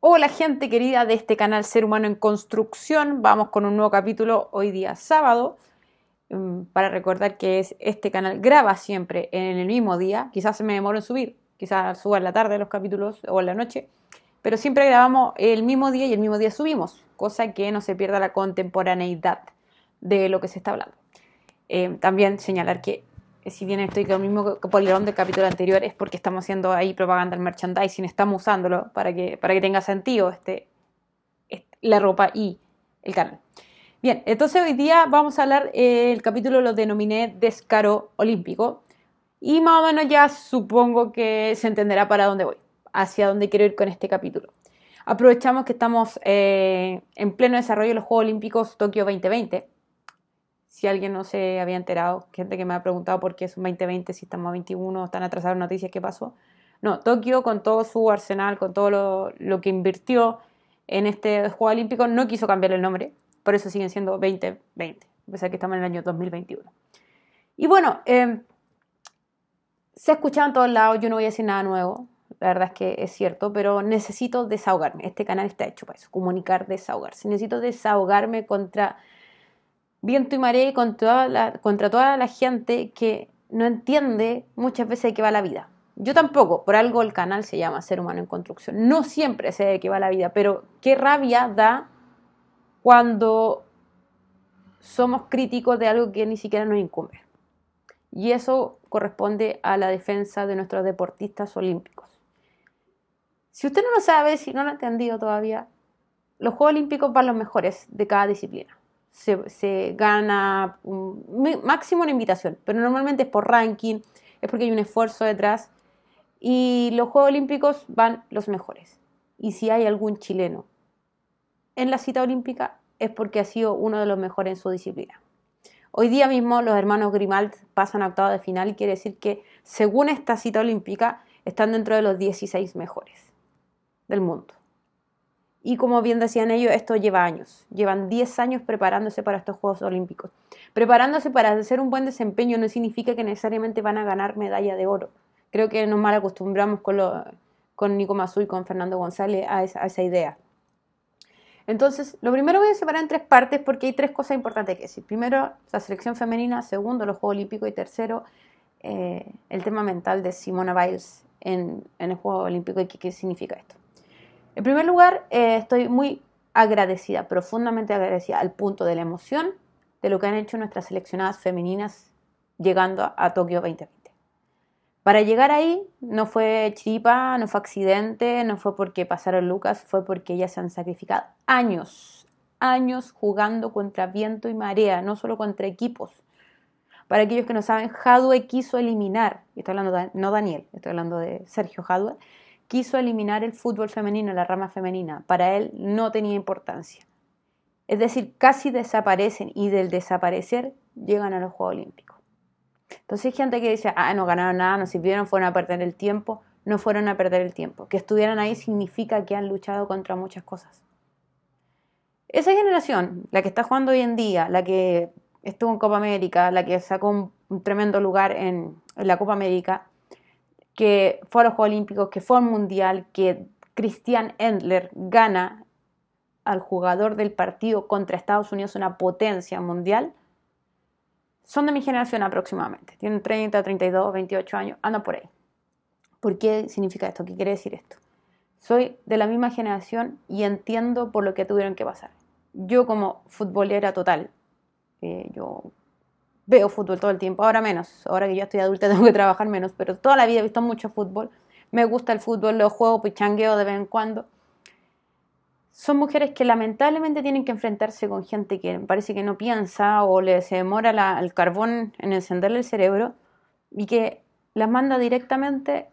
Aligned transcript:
Hola 0.00 0.28
gente 0.28 0.70
querida 0.70 1.04
de 1.06 1.14
este 1.14 1.36
canal 1.36 1.64
Ser 1.64 1.84
Humano 1.84 2.06
en 2.06 2.14
Construcción. 2.14 3.20
Vamos 3.20 3.48
con 3.48 3.64
un 3.64 3.74
nuevo 3.74 3.90
capítulo 3.90 4.48
hoy 4.52 4.70
día 4.70 4.94
sábado. 4.94 5.58
Mm, 6.28 6.66
para 6.72 6.88
recordar 6.88 7.36
que 7.36 7.58
es, 7.58 7.74
este 7.80 8.12
canal 8.12 8.38
graba 8.38 8.76
siempre 8.76 9.28
en 9.32 9.58
el 9.58 9.66
mismo 9.66 9.98
día. 9.98 10.30
Quizás 10.32 10.56
se 10.56 10.62
me 10.62 10.74
demore 10.74 10.98
en 10.98 11.02
subir, 11.02 11.36
quizás 11.56 12.00
suba 12.00 12.18
en 12.18 12.22
la 12.22 12.32
tarde 12.32 12.58
los 12.58 12.68
capítulos 12.68 13.22
o 13.26 13.40
en 13.40 13.46
la 13.46 13.54
noche. 13.54 13.88
Pero 14.40 14.56
siempre 14.56 14.86
grabamos 14.86 15.34
el 15.36 15.64
mismo 15.64 15.90
día 15.90 16.06
y 16.06 16.12
el 16.12 16.20
mismo 16.20 16.38
día 16.38 16.52
subimos. 16.52 17.02
Cosa 17.16 17.52
que 17.52 17.72
no 17.72 17.80
se 17.80 17.96
pierda 17.96 18.20
la 18.20 18.32
contemporaneidad 18.32 19.40
de 20.00 20.28
lo 20.28 20.40
que 20.40 20.46
se 20.46 20.60
está 20.60 20.70
hablando. 20.70 20.94
Eh, 21.68 21.98
también 22.00 22.38
señalar 22.38 22.82
que 22.82 23.02
si 23.50 23.64
bien 23.64 23.80
estoy 23.80 24.04
con 24.04 24.16
el 24.16 24.30
mismo 24.30 24.56
polerón 24.56 25.04
del 25.04 25.14
capítulo 25.14 25.46
anterior, 25.46 25.82
es 25.84 25.94
porque 25.94 26.16
estamos 26.16 26.44
haciendo 26.44 26.72
ahí 26.72 26.94
propaganda 26.94 27.36
del 27.36 27.44
merchandising, 27.44 28.04
estamos 28.04 28.42
usándolo 28.42 28.90
para 28.92 29.14
que, 29.14 29.36
para 29.36 29.54
que 29.54 29.60
tenga 29.60 29.80
sentido 29.80 30.30
este, 30.30 30.68
la 31.80 32.00
ropa 32.00 32.30
y 32.34 32.58
el 33.02 33.14
canal. 33.14 33.38
Bien, 34.02 34.22
entonces 34.26 34.62
hoy 34.62 34.74
día 34.74 35.06
vamos 35.08 35.38
a 35.38 35.42
hablar, 35.42 35.70
eh, 35.74 36.12
el 36.12 36.22
capítulo 36.22 36.60
lo 36.60 36.72
denominé 36.72 37.34
Descaro 37.38 38.12
Olímpico 38.16 38.82
y 39.40 39.60
más 39.60 39.82
o 39.82 39.86
menos 39.86 40.06
ya 40.08 40.28
supongo 40.28 41.12
que 41.12 41.54
se 41.56 41.68
entenderá 41.68 42.08
para 42.08 42.26
dónde 42.26 42.44
voy, 42.44 42.56
hacia 42.92 43.28
dónde 43.28 43.48
quiero 43.48 43.64
ir 43.64 43.74
con 43.74 43.88
este 43.88 44.08
capítulo. 44.08 44.52
Aprovechamos 45.04 45.64
que 45.64 45.72
estamos 45.72 46.20
eh, 46.24 47.00
en 47.16 47.32
pleno 47.32 47.56
desarrollo 47.56 47.88
de 47.88 47.94
los 47.94 48.04
Juegos 48.04 48.24
Olímpicos 48.24 48.76
Tokio 48.76 49.04
2020 49.04 49.66
si 50.78 50.86
alguien 50.86 51.12
no 51.12 51.24
se 51.24 51.58
había 51.58 51.74
enterado, 51.74 52.28
gente 52.32 52.56
que 52.56 52.64
me 52.64 52.72
ha 52.72 52.84
preguntado 52.84 53.18
por 53.18 53.34
qué 53.34 53.46
es 53.46 53.56
un 53.56 53.64
2020, 53.64 54.12
si 54.12 54.26
estamos 54.26 54.46
a 54.46 54.52
21, 54.52 55.06
están 55.06 55.24
atrasadas 55.24 55.56
noticias, 55.56 55.90
¿qué 55.90 56.00
pasó? 56.00 56.36
No, 56.82 57.00
Tokio 57.00 57.42
con 57.42 57.64
todo 57.64 57.82
su 57.82 58.08
arsenal, 58.08 58.58
con 58.58 58.74
todo 58.74 59.32
lo, 59.36 59.60
que 59.60 59.70
invirtió 59.70 60.38
en 60.86 61.08
este 61.08 61.50
Juego 61.50 61.72
Olímpico, 61.72 62.06
no 62.06 62.28
quiso 62.28 62.46
cambiar 62.46 62.70
el 62.74 62.80
nombre, 62.80 63.12
por 63.42 63.56
eso 63.56 63.70
siguen 63.70 63.90
siendo 63.90 64.12
2020, 64.12 65.04
a 65.26 65.32
pesar 65.32 65.50
que 65.50 65.56
estamos 65.56 65.74
en 65.74 65.80
el 65.80 65.84
año 65.86 66.02
2021. 66.02 66.62
Y 67.56 67.66
bueno, 67.66 67.98
eh, 68.06 68.40
se 69.96 70.12
ha 70.12 70.20
en 70.22 70.52
todos 70.52 70.70
lados, 70.70 71.00
yo 71.00 71.08
no 71.08 71.16
voy 71.16 71.24
a 71.24 71.26
decir 71.26 71.44
nada 71.44 71.64
nuevo, 71.64 72.06
la 72.38 72.46
verdad 72.46 72.68
es 72.68 72.74
que 72.74 72.94
es 73.02 73.10
cierto, 73.10 73.52
pero 73.52 73.82
necesito 73.82 74.46
desahogarme. 74.46 75.08
Este 75.08 75.24
canal 75.24 75.48
está 75.48 75.64
hecho 75.64 75.86
para 75.86 75.98
eso, 75.98 76.08
comunicar, 76.12 76.68
desahogarse. 76.68 77.26
Necesito 77.26 77.58
desahogarme 77.58 78.46
contra 78.46 78.96
viento 80.02 80.36
y 80.36 80.38
marea 80.38 80.72
contra 80.74 81.90
toda, 81.90 82.16
la, 82.16 82.28
gente 82.28 82.90
que 82.92 83.28
no 83.50 83.66
entiende 83.66 84.46
muchas 84.56 84.88
veces 84.88 85.10
de 85.10 85.14
qué 85.14 85.22
va 85.22 85.30
la 85.30 85.42
vida. 85.42 85.68
Yo 85.96 86.14
tampoco, 86.14 86.64
por 86.64 86.76
algo 86.76 87.02
el 87.02 87.12
canal 87.12 87.42
se 87.42 87.58
llama 87.58 87.82
Ser 87.82 88.00
Humano 88.00 88.20
en 88.20 88.26
Construcción. 88.26 88.88
No 88.88 89.02
siempre 89.02 89.50
sé 89.50 89.64
de 89.64 89.80
qué 89.80 89.88
va 89.88 89.98
la 89.98 90.10
vida, 90.10 90.32
pero 90.32 90.64
qué 90.80 90.94
rabia 90.94 91.48
da 91.48 91.88
cuando 92.82 93.64
somos 94.78 95.22
críticos 95.28 95.78
de 95.78 95.88
algo 95.88 96.12
que 96.12 96.24
ni 96.24 96.36
siquiera 96.36 96.64
nos 96.64 96.78
incumbe. 96.78 97.20
Y 98.12 98.30
eso 98.30 98.78
corresponde 98.88 99.58
a 99.62 99.76
la 99.76 99.88
defensa 99.88 100.46
de 100.46 100.54
nuestros 100.54 100.84
deportistas 100.84 101.56
olímpicos. 101.56 102.20
Si 103.50 103.66
usted 103.66 103.82
no 103.82 103.90
lo 103.92 104.00
sabe, 104.00 104.36
si 104.36 104.52
no 104.52 104.62
lo 104.62 104.70
ha 104.70 104.74
entendido 104.74 105.18
todavía, 105.18 105.66
los 106.38 106.54
Juegos 106.54 106.74
Olímpicos 106.74 107.12
van 107.12 107.26
los 107.26 107.34
mejores 107.34 107.86
de 107.88 108.06
cada 108.06 108.28
disciplina 108.28 108.77
se, 109.12 109.94
gana 109.96 110.78
máximo 111.64 112.02
una 112.02 112.10
invitación, 112.10 112.58
pero 112.64 112.80
normalmente 112.80 113.24
es 113.24 113.28
por 113.28 113.48
ranking, 113.48 114.00
es 114.40 114.50
porque 114.50 114.64
hay 114.64 114.70
un 114.70 114.78
esfuerzo 114.78 115.24
detrás 115.24 115.70
y 116.40 116.90
los 116.92 117.08
Juegos 117.08 117.30
Olímpicos 117.30 117.84
van 117.88 118.24
los 118.30 118.48
mejores. 118.48 119.00
Y 119.38 119.52
si 119.52 119.70
hay 119.70 119.86
algún 119.86 120.18
chileno 120.18 120.66
en 121.76 121.90
la 121.90 121.98
cita 121.98 122.22
olímpica 122.22 122.78
es 122.98 123.10
porque 123.10 123.38
ha 123.38 123.44
sido 123.44 123.74
uno 123.74 124.00
de 124.00 124.06
los 124.06 124.18
mejores 124.18 124.52
en 124.52 124.56
su 124.56 124.70
disciplina. 124.70 125.20
Hoy 125.92 126.08
día 126.08 126.28
mismo 126.28 126.60
los 126.60 126.76
hermanos 126.76 127.12
Grimald 127.12 127.54
pasan 127.74 128.02
a 128.02 128.08
octavo 128.08 128.30
de 128.30 128.38
final 128.40 128.68
y 128.68 128.74
quiere 128.74 128.94
decir 128.94 129.18
que 129.18 129.42
según 129.62 130.08
esta 130.08 130.36
cita 130.36 130.60
olímpica 130.60 131.24
están 131.44 131.72
dentro 131.72 131.94
de 131.94 132.02
los 132.02 132.18
16 132.18 132.76
mejores 132.76 133.32
del 134.08 134.20
mundo. 134.20 134.57
Y 135.68 135.76
como 135.76 136.00
bien 136.00 136.18
decían 136.18 136.50
ellos, 136.50 136.72
esto 136.72 136.96
lleva 136.96 137.24
años. 137.24 137.66
Llevan 137.68 138.08
10 138.08 138.38
años 138.38 138.62
preparándose 138.62 139.22
para 139.22 139.36
estos 139.36 139.58
Juegos 139.58 139.82
Olímpicos. 139.82 140.30
Preparándose 140.72 141.28
para 141.28 141.50
hacer 141.50 141.78
un 141.78 141.90
buen 141.90 142.06
desempeño 142.06 142.56
no 142.56 142.70
significa 142.70 143.14
que 143.14 143.22
necesariamente 143.22 143.82
van 143.82 143.98
a 143.98 144.04
ganar 144.04 144.38
medalla 144.38 144.76
de 144.76 144.86
oro. 144.86 145.10
Creo 145.50 145.68
que 145.68 145.86
nos 145.86 145.98
mal 146.00 146.14
acostumbramos 146.14 146.80
con, 146.80 146.96
con 147.74 147.98
Nico 147.98 148.14
Mazú 148.14 148.40
y 148.40 148.46
con 148.46 148.64
Fernando 148.64 148.96
González 148.96 149.44
a 149.46 149.62
esa, 149.62 150.02
idea. 150.02 150.38
Entonces, 151.66 152.16
lo 152.22 152.32
primero 152.32 152.60
voy 152.60 152.70
a 152.70 152.74
separar 152.74 153.02
en 153.02 153.08
tres 153.08 153.20
partes 153.20 153.60
porque 153.60 153.88
hay 153.88 153.92
tres 153.92 154.12
cosas 154.12 154.36
importantes 154.36 154.74
que 154.76 154.84
decir. 154.84 155.04
Primero, 155.04 155.52
la 155.70 155.80
selección 155.80 156.16
femenina. 156.16 156.62
Segundo, 156.62 157.04
los 157.04 157.18
Juegos 157.18 157.36
Olímpicos. 157.36 157.68
Y 157.68 157.72
tercero, 157.72 158.24
eh, 158.80 159.30
el 159.50 159.62
tema 159.64 159.82
mental 159.82 160.22
de 160.22 160.32
Simona 160.32 160.72
Biles 160.72 161.26
en 161.42 161.84
el 161.98 162.14
Juego 162.14 162.38
Olímpico 162.44 162.80
y 162.80 162.86
qué 162.86 163.12
significa 163.12 163.54
esto. 163.54 163.77
En 164.58 164.64
primer 164.64 164.86
lugar, 164.86 165.24
eh, 165.30 165.54
estoy 165.54 165.88
muy 165.88 166.20
agradecida, 166.52 167.28
profundamente 167.28 167.94
agradecida 167.94 168.40
al 168.40 168.50
punto 168.50 168.84
de 168.84 168.96
la 168.96 169.02
emoción 169.02 169.50
de 170.02 170.10
lo 170.10 170.18
que 170.18 170.26
han 170.26 170.34
hecho 170.34 170.58
nuestras 170.58 170.86
seleccionadas 170.86 171.38
femeninas 171.38 172.10
llegando 172.58 173.12
a, 173.16 173.34
Tokio 173.34 173.60
2020. 173.60 174.10
Para 175.04 175.22
llegar 175.22 175.52
ahí 175.52 175.80
no 176.00 176.26
fue 176.26 176.72
chiripa, 176.74 177.38
no 177.38 177.46
fue 177.46 177.60
accidente, 177.60 178.42
no 178.42 178.56
fue 178.56 178.74
porque 178.74 179.06
pasaron 179.06 179.46
Lucas, 179.46 179.84
fue 179.86 180.04
porque 180.04 180.34
ellas 180.34 180.54
se 180.54 180.58
han 180.58 180.70
sacrificado 180.70 181.22
años, 181.46 182.26
años 182.58 183.12
jugando 183.12 183.72
contra 183.72 184.08
viento 184.08 184.48
y 184.48 184.54
marea, 184.54 185.02
no 185.02 185.14
solo 185.14 185.36
contra 185.36 185.68
equipos. 185.68 186.24
Para 187.06 187.22
aquellos 187.22 187.46
que 187.46 187.54
no 187.54 187.62
saben, 187.62 187.90
Jadwe 187.90 188.48
quiso 188.48 188.76
eliminar, 188.76 189.44
y 189.54 189.60
estoy 189.60 189.78
hablando 189.78 189.92
de, 189.92 190.10
no 190.14 190.32
Daniel, 190.32 190.66
estoy 190.72 190.90
hablando 190.90 191.18
de 191.18 191.44
Sergio 191.46 191.84
Jadwe, 191.84 192.16
quiso 192.68 192.98
eliminar 192.98 193.42
el 193.42 193.52
fútbol 193.52 193.88
femenino, 193.88 194.32
la 194.32 194.44
rama 194.44 194.68
femenina. 194.68 195.24
Para 195.26 195.56
él 195.56 195.72
no 195.74 196.12
tenía 196.12 196.34
importancia. 196.34 197.06
Es 197.88 197.98
decir, 197.98 198.34
casi 198.36 198.70
desaparecen 198.70 199.50
y 199.54 199.70
del 199.70 199.88
desaparecer 199.90 200.74
llegan 200.94 201.32
a 201.32 201.40
los 201.40 201.52
Juegos 201.52 201.76
Olímpicos. 201.76 202.18
Entonces 202.90 203.26
hay 203.26 203.32
gente 203.32 203.60
que 203.60 203.70
dice, 203.70 203.92
ah, 203.96 204.12
no 204.14 204.26
ganaron 204.26 204.58
nada, 204.58 204.76
no 204.76 204.86
sirvieron, 204.86 205.26
fueron 205.26 205.48
a 205.48 205.52
perder 205.52 205.82
el 205.82 205.94
tiempo. 205.94 206.42
No 206.64 206.76
fueron 206.76 207.08
a 207.08 207.16
perder 207.16 207.40
el 207.40 207.54
tiempo. 207.54 207.88
Que 207.88 207.96
estuvieran 207.96 208.38
ahí 208.38 208.54
significa 208.54 209.24
que 209.24 209.34
han 209.34 209.48
luchado 209.48 209.88
contra 209.88 210.16
muchas 210.16 210.44
cosas. 210.44 210.82
Esa 212.28 212.52
generación, 212.52 213.26
la 213.30 213.40
que 213.40 213.48
está 213.48 213.62
jugando 213.62 213.92
hoy 213.92 214.00
en 214.00 214.16
día, 214.16 214.50
la 214.50 214.62
que 214.62 215.10
estuvo 215.42 215.72
en 215.72 215.78
Copa 215.78 215.96
América, 215.96 216.50
la 216.50 216.66
que 216.66 216.78
sacó 216.80 217.32
un, 217.48 217.62
tremendo 217.62 218.00
lugar 218.00 218.32
en 218.32 218.76
la 218.96 219.16
Copa 219.16 219.32
América, 219.32 219.87
que 220.78 221.18
fue 221.28 221.42
a 221.42 221.46
los 221.46 221.54
Juegos 221.54 221.72
Olímpicos, 221.72 222.08
que 222.08 222.20
fue 222.20 222.36
al 222.36 222.44
Mundial, 222.44 223.04
que 223.12 223.48
Christian 223.74 224.34
Endler 224.38 224.90
gana 224.94 225.64
al 226.44 226.60
jugador 226.60 227.16
del 227.16 227.32
partido 227.32 227.88
contra 227.88 228.16
Estados 228.16 228.52
Unidos, 228.52 228.76
una 228.76 228.96
potencia 228.96 229.60
mundial, 229.60 230.12
son 231.42 231.66
de 231.66 231.72
mi 231.72 231.82
generación 231.82 232.22
aproximadamente. 232.22 232.94
Tienen 232.96 233.22
30, 233.22 233.60
32, 233.60 234.12
28 234.12 234.56
años, 234.56 234.78
andan 234.80 235.02
por 235.02 235.16
ahí. 235.16 235.28
¿Por 236.20 236.38
qué 236.38 236.68
significa 236.68 237.08
esto? 237.08 237.24
¿Qué 237.24 237.34
quiere 237.34 237.50
decir 237.50 237.74
esto? 237.74 237.96
Soy 238.60 238.96
de 239.04 239.16
la 239.16 239.26
misma 239.26 239.50
generación 239.50 240.20
y 240.28 240.44
entiendo 240.44 241.10
por 241.10 241.24
lo 241.24 241.34
que 241.34 241.44
tuvieron 241.44 241.74
que 241.74 241.84
pasar. 241.84 242.12
Yo 242.52 242.86
como 242.86 243.24
futbolera 243.26 243.92
total, 243.92 244.30
eh, 245.02 245.28
yo 245.34 245.72
veo 246.48 246.70
fútbol 246.70 246.98
todo 246.98 247.10
el 247.10 247.18
tiempo, 247.18 247.44
ahora 247.44 247.60
menos, 247.60 248.06
ahora 248.06 248.26
que 248.26 248.34
yo 248.34 248.42
estoy 248.42 248.60
adulta 248.60 248.88
tengo 248.90 249.04
que 249.04 249.12
trabajar 249.12 249.46
menos, 249.46 249.72
pero 249.76 249.96
toda 249.96 250.16
la 250.16 250.26
vida 250.26 250.40
he 250.40 250.42
visto 250.42 250.60
mucho 250.60 250.88
fútbol, 250.88 251.30
me 251.70 251.84
gusta 251.84 252.12
el 252.12 252.20
fútbol, 252.20 252.58
lo 252.58 252.70
juego, 252.70 253.02
pichangueo 253.02 253.56
de 253.56 253.64
vez 253.64 253.76
en 253.76 253.84
cuando. 253.84 254.26
Son 255.70 255.98
mujeres 255.98 256.32
que 256.32 256.44
lamentablemente 256.44 257.22
tienen 257.22 257.44
que 257.44 257.52
enfrentarse 257.52 258.08
con 258.08 258.24
gente 258.24 258.58
que 258.58 258.80
parece 258.80 259.14
que 259.14 259.22
no 259.22 259.36
piensa 259.36 260.02
o 260.02 260.20
le 260.20 260.40
se 260.42 260.56
demora 260.56 261.20
el 261.20 261.34
carbón 261.34 261.92
en 261.98 262.12
encenderle 262.12 262.58
el 262.58 262.64
cerebro 262.64 263.14
y 263.70 263.86
que 263.86 264.22
las 264.54 264.68
manda 264.68 264.98
directamente 264.98 265.86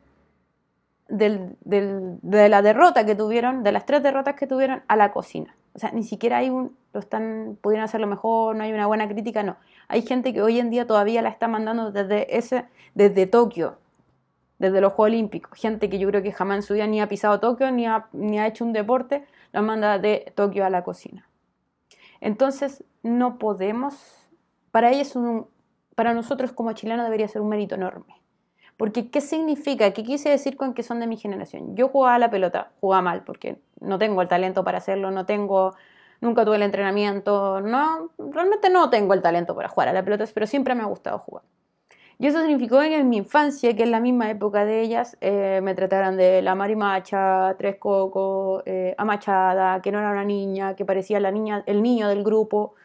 de 1.07 2.49
la 2.49 2.61
derrota 2.63 3.05
que 3.05 3.13
tuvieron, 3.13 3.61
de 3.61 3.73
las 3.73 3.85
tres 3.85 4.01
derrotas 4.01 4.35
que 4.35 4.47
tuvieron, 4.47 4.81
a 4.87 4.95
la 4.95 5.11
cocina. 5.11 5.55
O 5.75 5.79
sea, 5.79 5.91
ni 5.91 6.03
siquiera 6.03 6.37
hay 6.37 6.49
un, 6.49 6.75
lo 6.93 7.01
están, 7.01 7.57
pudieron 7.61 7.83
hacerlo 7.83 8.07
mejor, 8.07 8.55
no 8.55 8.63
hay 8.63 8.71
una 8.71 8.87
buena 8.87 9.07
crítica, 9.09 9.43
no. 9.43 9.57
Hay 9.87 10.01
gente 10.01 10.33
que 10.33 10.41
hoy 10.41 10.59
en 10.59 10.69
día 10.69 10.87
todavía 10.87 11.21
la 11.21 11.29
está 11.29 11.47
mandando 11.47 11.91
desde 11.91 12.37
ese, 12.37 12.65
desde 12.93 13.27
Tokio, 13.27 13.77
desde 14.59 14.81
los 14.81 14.93
Juegos 14.93 15.13
Olímpicos. 15.13 15.59
Gente 15.59 15.89
que 15.89 15.99
yo 15.99 16.07
creo 16.09 16.23
que 16.23 16.31
jamás 16.31 16.57
en 16.57 16.63
su 16.63 16.73
vida 16.73 16.87
ni 16.87 17.01
ha 17.01 17.07
pisado 17.07 17.39
Tokio, 17.39 17.71
ni 17.71 17.85
ha, 17.85 18.07
ni 18.13 18.39
ha 18.39 18.47
hecho 18.47 18.65
un 18.65 18.73
deporte, 18.73 19.25
la 19.51 19.61
manda 19.61 19.99
de 19.99 20.31
Tokio 20.35 20.65
a 20.65 20.69
la 20.69 20.83
cocina. 20.83 21.27
Entonces, 22.21 22.83
no 23.03 23.37
podemos, 23.37 24.27
para 24.71 24.91
ellos 24.91 25.15
un, 25.15 25.47
para 25.95 26.13
nosotros 26.13 26.51
como 26.51 26.73
chilenos 26.73 27.05
debería 27.05 27.27
ser 27.27 27.41
un 27.41 27.49
mérito 27.49 27.75
enorme. 27.75 28.21
Porque, 28.77 29.09
¿qué 29.09 29.21
significa? 29.21 29.91
¿Qué 29.91 30.03
quise 30.03 30.29
decir 30.29 30.57
con 30.57 30.73
que 30.73 30.83
son 30.83 30.99
de 30.99 31.07
mi 31.07 31.15
generación? 31.17 31.75
Yo 31.75 31.87
jugaba 31.87 32.15
a 32.15 32.19
la 32.19 32.29
pelota, 32.29 32.71
jugaba 32.81 33.01
mal, 33.01 33.23
porque 33.23 33.57
no 33.79 33.97
tengo 33.97 34.21
el 34.21 34.27
talento 34.27 34.63
para 34.65 34.79
hacerlo, 34.79 35.11
no 35.11 35.25
tengo, 35.25 35.75
nunca 36.25 36.45
tuve 36.45 36.57
el 36.57 36.63
entrenamiento, 36.63 37.61
no, 37.61 38.09
realmente 38.17 38.69
no 38.69 38.89
tengo 38.89 39.13
el 39.13 39.21
talento 39.21 39.55
para 39.55 39.69
jugar 39.69 39.89
a 39.89 39.93
la 39.93 40.03
pelota, 40.03 40.25
pero 40.33 40.47
siempre 40.47 40.75
me 40.75 40.83
ha 40.83 40.85
gustado 40.85 41.19
jugar. 41.19 41.43
Y 42.17 42.27
eso 42.27 42.39
significó 42.39 42.79
que 42.79 42.97
en 42.97 43.09
mi 43.09 43.17
infancia, 43.17 43.75
que 43.75 43.83
es 43.83 43.89
la 43.89 43.99
misma 43.99 44.29
época 44.29 44.63
de 44.63 44.81
ellas, 44.81 45.17
eh, 45.19 45.59
me 45.61 45.75
trataran 45.75 46.15
de 46.15 46.41
la 46.41 46.55
marimacha, 46.55 47.55
tres 47.57 47.75
cocos, 47.77 48.63
eh, 48.65 48.95
amachada, 48.97 49.81
que 49.81 49.91
no 49.91 49.99
era 49.99 50.11
una 50.11 50.23
niña, 50.23 50.75
que 50.75 50.85
parecía 50.85 51.19
la 51.19 51.31
niña, 51.31 51.63
el 51.65 51.83
niño 51.83 52.07
del 52.07 52.23
grupo, 52.23 52.75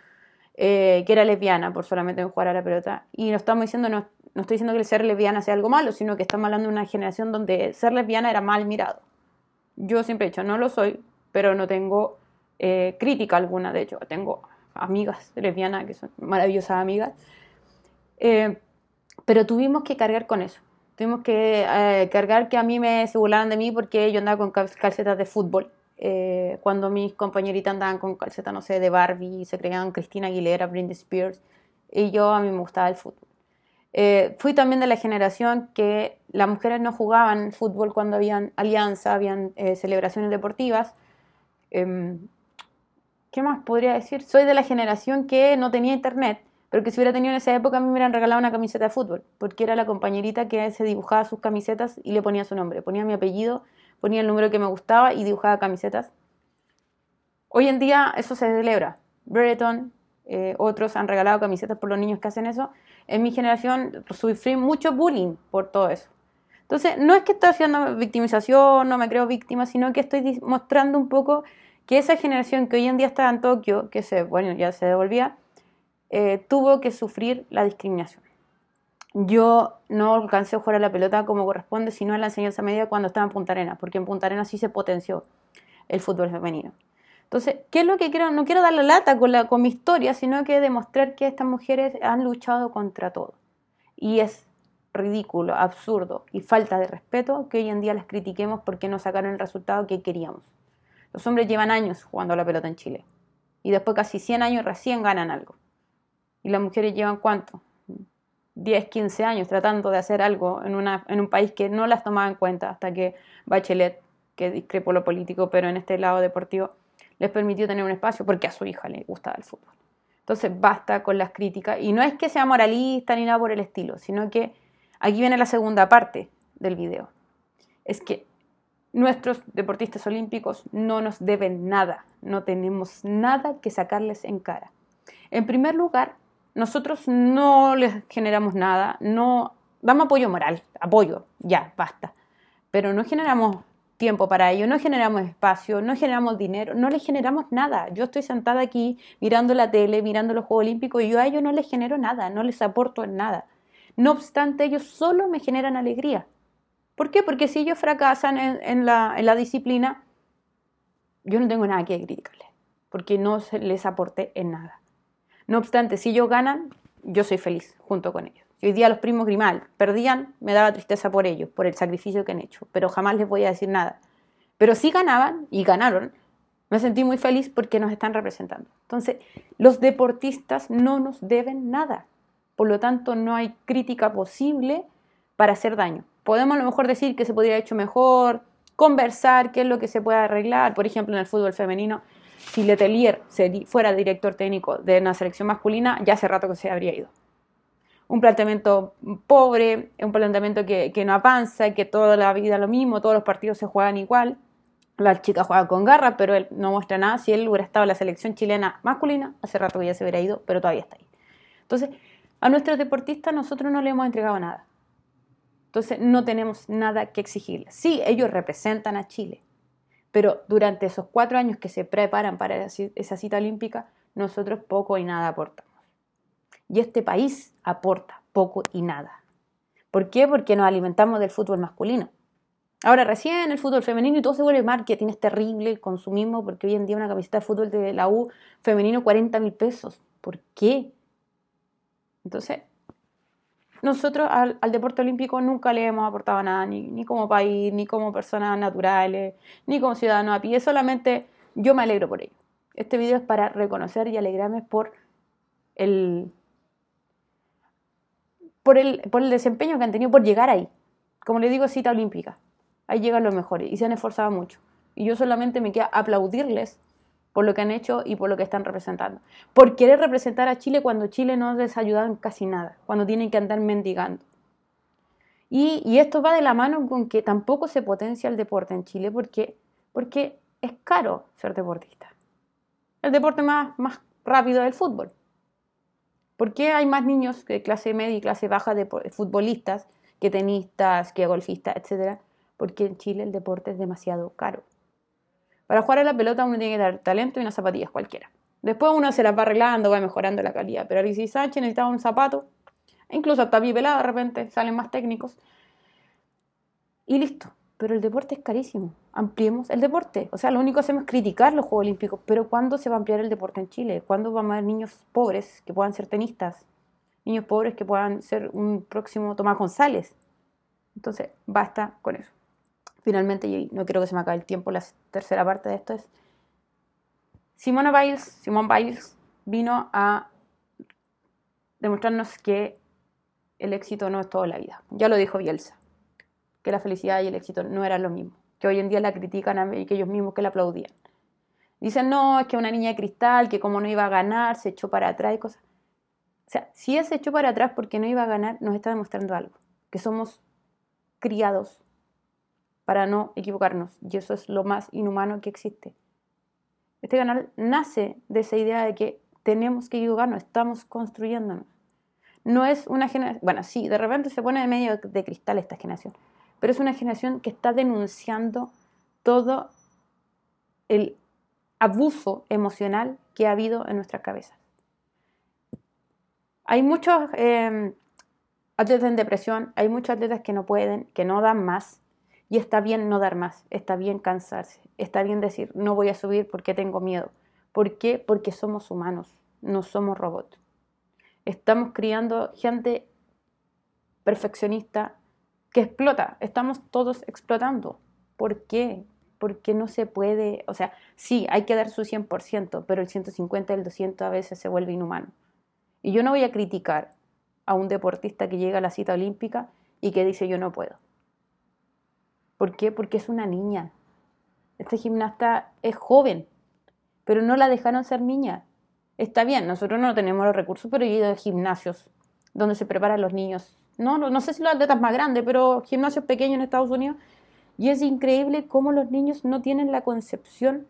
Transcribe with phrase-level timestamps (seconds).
[0.54, 3.04] eh, que era lesbiana por solamente jugar a la pelota.
[3.12, 6.16] Y no estamos diciendo, no, no estoy diciendo que ser lesbiana sea algo malo, sino
[6.16, 9.00] que estamos hablando de una generación donde ser lesbiana era mal mirado.
[9.76, 11.00] Yo siempre he dicho, no lo soy,
[11.30, 12.18] pero no tengo
[12.98, 14.42] crítica alguna, de hecho, tengo
[14.74, 17.12] amigas lesbianas que son maravillosas amigas.
[19.24, 20.60] Pero tuvimos que cargar con eso.
[21.00, 24.36] Tuvimos que eh, cargar que a mí me se burlaran de mí porque yo andaba
[24.36, 25.70] con calcetas de fútbol.
[25.96, 30.66] Eh, cuando mis compañeritas andaban con calcetas, no sé, de Barbie, se creían Cristina Aguilera,
[30.66, 31.40] Britney Spears,
[31.90, 33.28] y yo a mí me gustaba el fútbol.
[33.92, 39.14] Eh, fui también de la generación que las mujeres no jugaban fútbol cuando habían alianza,
[39.14, 40.94] habían celebraciones deportivas.
[41.70, 42.28] Em,
[43.30, 44.22] ¿Qué más podría decir?
[44.22, 46.40] Soy de la generación que no tenía internet
[46.70, 48.84] pero que si hubiera tenido en esa época a mí me hubieran regalado una camiseta
[48.84, 52.54] de fútbol, porque era la compañerita que se dibujaba sus camisetas y le ponía su
[52.54, 53.64] nombre, ponía mi apellido,
[54.00, 56.12] ponía el número que me gustaba y dibujaba camisetas.
[57.48, 58.98] Hoy en día eso se celebra.
[59.24, 59.92] Brereton,
[60.26, 62.70] eh, otros han regalado camisetas por los niños que hacen eso.
[63.08, 66.08] En mi generación sufrí mucho bullying por todo eso.
[66.62, 70.98] Entonces, no es que estoy haciendo victimización, no me creo víctima, sino que estoy mostrando
[70.98, 71.42] un poco
[71.90, 74.86] que esa generación que hoy en día está en Tokio, que se, bueno, ya se
[74.86, 75.36] devolvía,
[76.08, 78.22] eh, tuvo que sufrir la discriminación.
[79.12, 82.88] Yo no alcancé a jugar a la pelota como corresponde, sino en la enseñanza media
[82.88, 85.24] cuando estaba en Punta Arenas, porque en Punta Arenas sí se potenció
[85.88, 86.70] el fútbol femenino.
[87.24, 88.30] Entonces, ¿qué es lo que quiero?
[88.30, 91.48] No quiero dar la lata con, la, con mi historia, sino que demostrar que estas
[91.48, 93.34] mujeres han luchado contra todo.
[93.96, 94.46] Y es
[94.94, 99.32] ridículo, absurdo y falta de respeto que hoy en día las critiquemos porque no sacaron
[99.32, 100.42] el resultado que queríamos.
[101.12, 103.04] Los hombres llevan años jugando a la pelota en Chile
[103.62, 105.56] y después casi 100 años recién ganan algo.
[106.42, 107.60] Y las mujeres llevan cuánto?
[108.54, 112.04] 10, 15 años tratando de hacer algo en, una, en un país que no las
[112.04, 113.14] tomaba en cuenta hasta que
[113.46, 114.00] Bachelet,
[114.36, 116.72] que discrepó lo político, pero en este lado deportivo,
[117.18, 119.72] les permitió tener un espacio porque a su hija le gustaba el fútbol.
[120.20, 121.78] Entonces basta con las críticas.
[121.80, 124.52] Y no es que sea moralista ni nada por el estilo, sino que
[125.00, 127.08] aquí viene la segunda parte del video.
[127.84, 128.26] Es que
[128.92, 134.72] nuestros deportistas olímpicos no nos deben nada, no tenemos nada que sacarles en cara.
[135.30, 136.14] En primer lugar,
[136.54, 142.12] nosotros no les generamos nada, no damos apoyo moral, apoyo, ya, basta.
[142.70, 143.58] Pero no generamos
[143.96, 147.88] tiempo para ello, no generamos espacio, no generamos dinero, no les generamos nada.
[147.92, 151.42] Yo estoy sentada aquí mirando la tele, mirando los Juegos Olímpicos y yo a ellos
[151.42, 153.44] no les genero nada, no les aporto nada.
[153.96, 156.26] No obstante, ellos solo me generan alegría.
[157.00, 157.22] ¿Por qué?
[157.22, 160.04] Porque si ellos fracasan en, la, disciplina,
[161.24, 162.46] yo no tengo nada que criticarles,
[162.90, 164.82] porque no les aporté en nada.
[165.46, 168.46] No obstante, si ellos ganan, yo soy feliz junto con ellos.
[168.62, 172.32] hoy día los primos Grimal perdían, me daba tristeza por ellos, por el sacrificio que
[172.32, 173.98] han hecho, pero jamás les voy a decir nada.
[174.58, 176.12] Pero si ganaban y ganaron,
[176.68, 178.68] me sentí muy feliz porque nos están representando.
[178.82, 179.16] Entonces,
[179.56, 182.04] los deportistas no nos deben nada.
[182.56, 184.84] Por lo tanto, no hay crítica posible
[185.36, 186.04] para hacer daño.
[186.24, 188.42] Podemos a lo mejor decir que se podría haber hecho mejor,
[188.76, 190.74] conversar qué es lo que se puede arreglar.
[190.74, 192.02] Por ejemplo, en el fútbol femenino,
[192.38, 193.22] si Letelier
[193.66, 197.08] fuera director técnico de una selección masculina, ya hace rato que se habría ido.
[198.08, 198.94] Un planteamiento
[199.26, 203.58] pobre, un planteamiento que, no avanza, que toda la vida lo mismo, todos los partidos
[203.58, 204.36] se juegan igual.
[204.96, 207.18] Las chicas juegan con garra, pero él no muestra nada.
[207.18, 210.20] Si él hubiera estado en la selección chilena masculina, hace rato que ya se hubiera
[210.20, 211.06] ido, pero todavía está ahí.
[211.62, 211.90] Entonces,
[212.40, 214.64] a nuestros deportistas nosotros no le hemos entregado nada.
[215.70, 217.72] Entonces, no tenemos nada que exigirles.
[217.72, 219.40] Sí, ellos representan a Chile,
[220.10, 225.04] pero durante esos cuatro años que se preparan para esa cita olímpica, nosotros poco y
[225.04, 225.70] nada aportamos.
[226.68, 229.22] Y este país aporta poco y nada.
[229.92, 230.26] ¿Por qué?
[230.26, 232.10] Porque nos alimentamos del fútbol masculino.
[232.82, 236.66] Ahora recién el fútbol femenino y todo se vuelve marketing, es terrible el consumismo, porque
[236.66, 238.28] hoy en día una camiseta de fútbol de la U
[238.62, 240.00] femenino 40 mil pesos.
[240.20, 240.90] ¿Por qué?
[242.24, 242.62] Entonces,
[243.82, 248.58] nosotros al, deporte olímpico nunca le hemos aportado nada, ni, como país, ni como personas
[248.58, 249.34] naturales,
[249.66, 252.32] ni como ciudadanos a pie, solamente yo me alegro por ello.
[252.74, 254.92] Este video es para reconocer y alegrarme por
[255.76, 256.32] el,
[258.62, 260.68] por el, por el desempeño que han tenido, por llegar ahí.
[261.24, 262.38] Como le digo, cita olímpica.
[262.86, 264.58] Ahí llegan los mejores y se han esforzado mucho.
[264.94, 266.78] Y yo solamente me queda aplaudirles
[267.32, 269.20] por lo que han hecho y por lo que están representando.
[269.54, 273.06] Por querer representar a Chile cuando Chile no les ha ayudado en casi nada, cuando
[273.06, 274.24] tienen que andar mendigando.
[275.52, 279.10] Y, esto va de la mano con que tampoco se potencia el deporte en Chile
[279.10, 279.56] porque,
[279.92, 282.14] porque es caro ser deportista.
[283.02, 285.10] El deporte más, más rápido es el fútbol.
[286.36, 289.88] ¿Por qué hay más niños de clase media y clase baja de futbolistas
[290.20, 292.20] que tenistas, que golfistas, etcétera?
[292.56, 294.62] Porque en Chile el deporte es demasiado caro.
[295.70, 298.28] Para jugar a la pelota uno tiene que dar talento y unas zapatillas cualquiera.
[298.60, 300.86] Después uno se las va arreglando, va mejorando la calidad.
[300.88, 302.46] Pero Alexis Sánchez necesitaba un zapato,
[303.08, 305.38] incluso hasta Pelado de repente salen más técnicos.
[307.06, 307.52] Y listo.
[307.76, 308.94] Pero el deporte es carísimo.
[309.12, 310.28] Ampliemos el deporte.
[310.32, 312.18] O sea, lo único que hacemos es criticar los Juegos Olímpicos.
[312.26, 314.02] Pero ¿cuándo se va a ampliar el deporte en Chile?
[314.04, 316.66] ¿Cuándo vamos a haber niños pobres que puedan ser tenistas?
[317.24, 320.16] Niños pobres que puedan ser un próximo Tomás González.
[320.96, 322.39] Entonces, basta con eso.
[323.02, 325.94] Finalmente, y no quiero que se me acabe el tiempo, la tercera parte de esto
[325.94, 326.06] es
[327.56, 330.30] Simone Biles, Simone Biles vino a
[331.78, 332.78] demostrarnos que
[333.58, 334.82] el éxito no es toda la vida.
[334.90, 335.76] Ya lo dijo Bielsa,
[336.62, 339.12] que la felicidad y el éxito no eran lo mismo, que hoy en día la
[339.12, 340.90] critican a ellos mismos que la aplaudían.
[341.80, 344.70] Dicen, no, es que una niña de cristal, que como no iba a ganar, se
[344.70, 345.62] echó para atrás y cosas.
[346.46, 348.90] O sea, si ella se echó para atrás porque no iba a ganar, nos está
[348.90, 349.58] demostrando algo,
[349.90, 350.40] que somos
[351.18, 351.78] criados
[352.90, 355.94] para no equivocarnos, y eso es lo más inhumano que existe.
[357.02, 361.66] Este canal nace de esa idea de que tenemos que equivocarnos, estamos construyéndonos.
[362.42, 365.76] No es una generación, bueno, sí, de repente se pone de medio de cristal esta
[365.76, 366.14] generación,
[366.58, 368.72] pero es una generación que está denunciando
[369.22, 369.70] todo
[370.88, 371.16] el
[371.78, 374.58] abuso emocional que ha habido en nuestras cabezas.
[376.64, 377.94] Hay muchos eh,
[378.76, 381.99] atletas en depresión, hay muchos atletas que no pueden, que no dan más,
[382.50, 386.14] y está bien no dar más, está bien cansarse, está bien decir, no voy a
[386.14, 387.30] subir porque tengo miedo.
[387.72, 388.18] ¿Por qué?
[388.18, 390.58] Porque somos humanos, no somos robots.
[391.44, 393.06] Estamos criando gente
[394.24, 395.14] perfeccionista
[395.72, 398.00] que explota, estamos todos explotando.
[398.36, 399.04] ¿Por qué?
[399.38, 403.72] Porque no se puede, o sea, sí, hay que dar su 100%, pero el 150
[403.72, 405.28] y el 200 a veces se vuelve inhumano.
[406.02, 407.14] Y yo no voy a criticar
[407.64, 410.96] a un deportista que llega a la cita olímpica y que dice yo no puedo.
[412.60, 412.92] ¿Por qué?
[412.92, 413.90] Porque es una niña.
[414.76, 416.46] Este gimnasta es joven,
[417.24, 418.66] pero no la dejaron ser niña.
[419.16, 422.10] Está bien, nosotros no tenemos los recursos, pero he ido a gimnasios
[422.52, 423.78] donde se preparan los niños.
[423.96, 427.16] No, no, sé si los atletas más grandes, pero gimnasios pequeños en Estados Unidos.
[427.78, 430.86] Y es increíble cómo los niños no tienen la concepción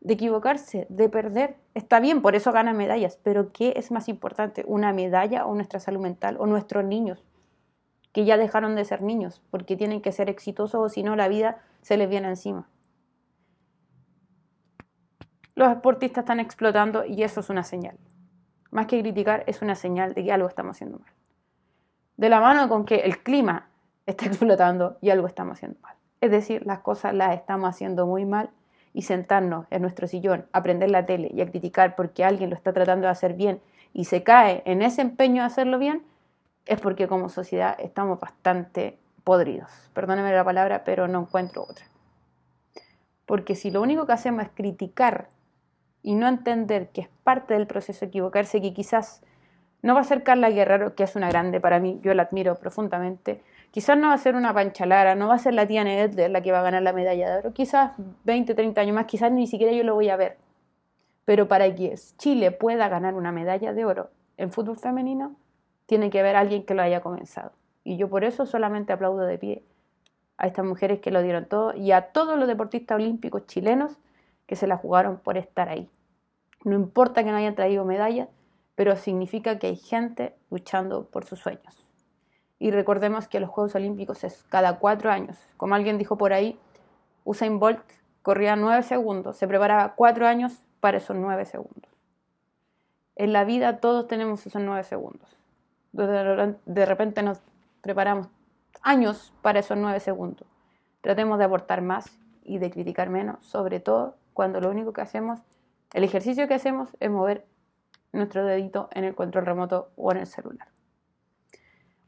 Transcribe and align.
de 0.00 0.14
equivocarse, 0.14 0.86
de 0.88 1.10
perder. 1.10 1.58
Está 1.74 2.00
bien, 2.00 2.22
por 2.22 2.34
eso 2.34 2.50
ganan 2.50 2.78
medallas, 2.78 3.18
pero 3.22 3.52
¿qué 3.52 3.74
es 3.76 3.90
más 3.90 4.08
importante? 4.08 4.64
¿Una 4.66 4.94
medalla 4.94 5.44
o 5.44 5.54
nuestra 5.54 5.80
salud 5.80 6.00
mental 6.00 6.38
o 6.40 6.46
nuestros 6.46 6.82
niños? 6.82 7.22
Que 8.12 8.24
ya 8.24 8.36
dejaron 8.36 8.74
de 8.74 8.84
ser 8.84 9.02
niños, 9.02 9.42
porque 9.50 9.76
tienen 9.76 10.02
que 10.02 10.12
ser 10.12 10.28
exitosos 10.28 10.80
o 10.80 10.88
si 10.88 11.02
no 11.02 11.16
la 11.16 11.28
vida 11.28 11.62
se 11.82 11.96
les 11.96 12.08
viene 12.08 12.28
encima. 12.28 12.68
Los 15.54 15.68
deportistas 15.68 16.22
están 16.22 16.40
explotando 16.40 17.04
y 17.04 17.22
eso 17.22 17.40
es 17.40 17.50
una 17.50 17.64
señal. 17.64 17.98
Más 18.70 18.86
que 18.86 19.00
criticar, 19.00 19.44
es 19.46 19.62
una 19.62 19.74
señal 19.74 20.14
de 20.14 20.24
que 20.24 20.32
algo 20.32 20.48
estamos 20.48 20.76
haciendo 20.76 20.98
mal. 20.98 21.12
De 22.16 22.28
la 22.28 22.40
mano 22.40 22.68
con 22.68 22.84
que 22.84 22.96
el 22.96 23.22
clima 23.22 23.68
está 24.06 24.26
explotando 24.26 24.98
y 25.00 25.10
algo 25.10 25.26
estamos 25.26 25.58
haciendo 25.58 25.78
mal. 25.80 25.96
Es 26.20 26.30
decir, 26.30 26.64
las 26.66 26.80
cosas 26.80 27.14
las 27.14 27.34
estamos 27.34 27.68
haciendo 27.68 28.06
muy 28.06 28.24
mal 28.24 28.50
y 28.92 29.02
sentarnos 29.02 29.66
en 29.70 29.82
nuestro 29.82 30.06
sillón, 30.06 30.46
a 30.52 30.62
prender 30.62 30.90
la 30.90 31.06
tele 31.06 31.30
y 31.32 31.40
a 31.40 31.46
criticar 31.46 31.94
porque 31.94 32.24
alguien 32.24 32.50
lo 32.50 32.56
está 32.56 32.72
tratando 32.72 33.06
de 33.06 33.12
hacer 33.12 33.34
bien 33.34 33.60
y 33.92 34.04
se 34.04 34.22
cae 34.22 34.62
en 34.66 34.82
ese 34.82 35.02
empeño 35.02 35.42
de 35.42 35.46
hacerlo 35.46 35.78
bien, 35.78 36.02
es 36.70 36.80
porque 36.80 37.08
como 37.08 37.28
sociedad 37.28 37.76
estamos 37.80 38.20
bastante 38.20 38.96
podridos. 39.24 39.68
Perdóneme 39.92 40.32
la 40.32 40.44
palabra, 40.44 40.84
pero 40.84 41.08
no 41.08 41.22
encuentro 41.22 41.64
otra. 41.64 41.84
Porque 43.26 43.56
si 43.56 43.72
lo 43.72 43.82
único 43.82 44.06
que 44.06 44.12
hacemos 44.12 44.44
es 44.44 44.50
criticar 44.54 45.30
y 46.00 46.14
no 46.14 46.28
entender 46.28 46.90
que 46.90 47.00
es 47.00 47.08
parte 47.24 47.54
del 47.54 47.66
proceso 47.66 48.04
equivocarse, 48.04 48.60
que 48.60 48.72
quizás 48.72 49.20
no 49.82 49.94
va 49.94 50.00
a 50.00 50.04
ser 50.04 50.22
Carla 50.22 50.48
Guerrero, 50.48 50.94
que 50.94 51.02
es 51.02 51.16
una 51.16 51.28
grande 51.28 51.60
para 51.60 51.80
mí, 51.80 51.98
yo 52.04 52.14
la 52.14 52.22
admiro 52.22 52.54
profundamente, 52.54 53.42
quizás 53.72 53.98
no 53.98 54.06
va 54.06 54.14
a 54.14 54.18
ser 54.18 54.36
una 54.36 54.54
Pancha 54.54 54.86
Lara, 54.86 55.16
no 55.16 55.26
va 55.26 55.34
a 55.34 55.38
ser 55.38 55.54
la 55.54 55.66
tía 55.66 55.82
Nedler 55.82 56.30
la 56.30 56.40
que 56.40 56.52
va 56.52 56.60
a 56.60 56.62
ganar 56.62 56.82
la 56.82 56.92
medalla 56.92 57.32
de 57.32 57.38
oro, 57.38 57.52
quizás 57.52 57.94
20, 58.22 58.54
30 58.54 58.80
años 58.80 58.94
más, 58.94 59.06
quizás 59.06 59.32
ni 59.32 59.48
siquiera 59.48 59.72
yo 59.72 59.82
lo 59.82 59.94
voy 59.94 60.08
a 60.08 60.14
ver. 60.14 60.38
Pero 61.24 61.48
para 61.48 61.74
que 61.74 61.96
Chile 62.16 62.52
pueda 62.52 62.88
ganar 62.88 63.14
una 63.14 63.32
medalla 63.32 63.72
de 63.72 63.84
oro 63.84 64.10
en 64.36 64.52
fútbol 64.52 64.78
femenino, 64.78 65.34
tiene 65.90 66.08
que 66.08 66.20
haber 66.20 66.36
alguien 66.36 66.62
que 66.62 66.74
lo 66.74 66.82
haya 66.82 67.00
comenzado. 67.00 67.50
Y 67.82 67.96
yo 67.96 68.08
por 68.08 68.22
eso 68.22 68.46
solamente 68.46 68.92
aplaudo 68.92 69.22
de 69.22 69.38
pie 69.38 69.64
a 70.36 70.46
estas 70.46 70.64
mujeres 70.64 71.00
que 71.00 71.10
lo 71.10 71.20
dieron 71.20 71.46
todo 71.46 71.74
y 71.74 71.90
a 71.90 72.12
todos 72.12 72.38
los 72.38 72.46
deportistas 72.46 72.94
olímpicos 72.94 73.44
chilenos 73.46 73.98
que 74.46 74.54
se 74.54 74.68
la 74.68 74.76
jugaron 74.76 75.18
por 75.18 75.36
estar 75.36 75.68
ahí. 75.68 75.90
No 76.64 76.76
importa 76.76 77.24
que 77.24 77.32
no 77.32 77.38
hayan 77.38 77.56
traído 77.56 77.84
medallas, 77.84 78.28
pero 78.76 78.94
significa 78.94 79.58
que 79.58 79.66
hay 79.66 79.74
gente 79.74 80.36
luchando 80.48 81.06
por 81.06 81.24
sus 81.24 81.40
sueños. 81.40 81.84
Y 82.60 82.70
recordemos 82.70 83.26
que 83.26 83.40
los 83.40 83.50
Juegos 83.50 83.74
Olímpicos 83.74 84.22
es 84.22 84.44
cada 84.44 84.78
cuatro 84.78 85.10
años. 85.10 85.44
Como 85.56 85.74
alguien 85.74 85.98
dijo 85.98 86.16
por 86.16 86.32
ahí, 86.32 86.56
Usain 87.24 87.58
Bolt 87.58 87.80
corría 88.22 88.54
nueve 88.54 88.84
segundos, 88.84 89.38
se 89.38 89.48
preparaba 89.48 89.96
cuatro 89.96 90.28
años 90.28 90.62
para 90.78 90.98
esos 90.98 91.16
nueve 91.16 91.46
segundos. 91.46 91.90
En 93.16 93.32
la 93.32 93.42
vida 93.42 93.80
todos 93.80 94.06
tenemos 94.06 94.46
esos 94.46 94.62
nueve 94.62 94.84
segundos 94.84 95.39
de 95.92 96.86
repente 96.86 97.22
nos 97.22 97.40
preparamos 97.80 98.28
años 98.82 99.32
para 99.42 99.60
esos 99.60 99.76
nueve 99.76 100.00
segundos. 100.00 100.46
Tratemos 101.00 101.38
de 101.38 101.44
aportar 101.44 101.82
más 101.82 102.18
y 102.44 102.58
de 102.58 102.70
criticar 102.70 103.10
menos, 103.10 103.44
sobre 103.44 103.80
todo 103.80 104.16
cuando 104.34 104.60
lo 104.60 104.70
único 104.70 104.92
que 104.92 105.00
hacemos, 105.00 105.40
el 105.92 106.04
ejercicio 106.04 106.46
que 106.48 106.54
hacemos 106.54 106.88
es 107.00 107.10
mover 107.10 107.46
nuestro 108.12 108.44
dedito 108.44 108.88
en 108.92 109.04
el 109.04 109.14
control 109.14 109.46
remoto 109.46 109.90
o 109.96 110.12
en 110.12 110.18
el 110.18 110.26
celular. 110.26 110.68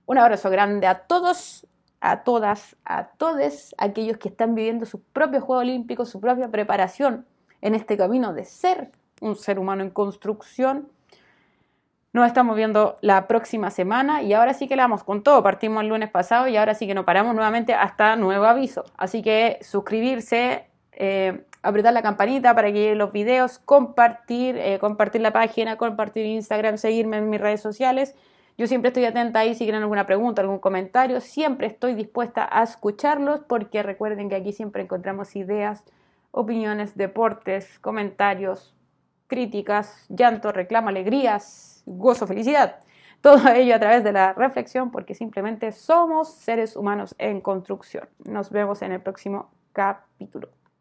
Un 0.07 0.19
abrazo 0.19 0.51
grande 0.51 0.87
a 0.87 1.01
todos, 1.07 1.67
a 2.01 2.23
todas, 2.23 2.77
a 2.85 3.09
todos 3.09 3.75
aquellos 3.79 4.19
que 4.19 4.29
están 4.29 4.55
viviendo 4.55 4.85
su 4.87 5.03
propio 5.03 5.41
Juego 5.41 5.61
Olímpico, 5.61 6.05
su 6.05 6.21
propia 6.21 6.49
preparación 6.49 7.27
en 7.61 7.75
este 7.75 7.97
camino 7.97 8.33
de 8.33 8.45
ser 8.45 8.91
un 9.21 9.37
ser 9.37 9.59
humano 9.59 9.83
en 9.83 9.91
construcción 9.91 10.89
nos 12.12 12.26
estamos 12.26 12.57
viendo 12.57 12.99
la 13.00 13.26
próxima 13.26 13.71
semana 13.71 14.23
y 14.23 14.35
ahora 14.35 14.52
sí 14.52 14.69
que 14.69 14.76
la 14.76 14.85
vamos 14.85 15.02
con 15.02 15.23
todo. 15.23 15.42
Partimos 15.42 15.83
el 15.83 15.88
lunes 15.88 16.11
pasado 16.11 16.47
y 16.47 16.57
ahora 16.57 16.75
sí 16.75 16.87
que 16.87 16.95
nos 16.95 17.04
paramos 17.04 17.35
nuevamente 17.35 17.73
hasta 17.73 18.16
nuevo 18.16 18.45
aviso. 18.45 18.85
Así 18.99 19.23
que 19.23 19.59
suscribirse, 19.62 20.66
eh, 20.92 21.45
apretar 21.62 21.95
la 21.95 22.02
campanita 22.02 22.54
para 22.54 22.69
que 22.69 22.75
lleguen 22.81 22.99
los 22.99 23.12
videos, 23.12 23.59
compartir, 23.59 24.59
eh, 24.59 24.78
compartir 24.78 25.23
la 25.23 25.33
página, 25.33 25.78
compartir 25.78 26.26
Instagram, 26.26 26.76
seguirme 26.76 27.16
en 27.16 27.31
mis 27.31 27.40
redes 27.40 27.62
sociales. 27.62 28.14
Yo 28.59 28.66
siempre 28.66 28.88
estoy 28.88 29.07
atenta 29.07 29.38
ahí 29.38 29.54
si 29.54 29.64
quieren 29.64 29.81
alguna 29.81 30.04
pregunta, 30.04 30.42
algún 30.42 30.59
comentario. 30.59 31.21
Siempre 31.23 31.66
estoy 31.66 31.95
dispuesta 31.95 32.47
a 32.50 32.62
escucharlos 32.62 33.40
porque 33.40 33.83
recuerden 33.83 34.28
que 34.28 34.37
aquí 34.37 34.52
siempre 34.52 34.83
encontramos 34.83 35.35
ideas 35.35 35.83
opiniones, 36.31 36.95
deportes, 36.97 37.78
comentarios, 37.78 38.75
críticas, 39.26 40.07
llanto, 40.09 40.52
reclamo, 40.52 40.88
alegrías, 40.88 41.83
gozo, 41.87 42.26
felicidad. 42.26 42.81
Todo 43.21 43.49
ello 43.55 43.75
a 43.75 43.81
través 43.81 44.05
de 44.05 44.12
la 44.12 44.33
reflexión 44.33 44.91
porque 44.91 45.14
simplemente 45.14 45.73
somos 45.73 46.33
seres 46.33 46.76
humanos 46.76 47.14
en 47.19 47.41
construcción. 47.41 48.09
Nos 48.25 48.50
vemos 48.50 48.83
en 48.83 48.93
el 48.93 49.00
próximo 49.00 49.50
capítulo. 49.73 50.49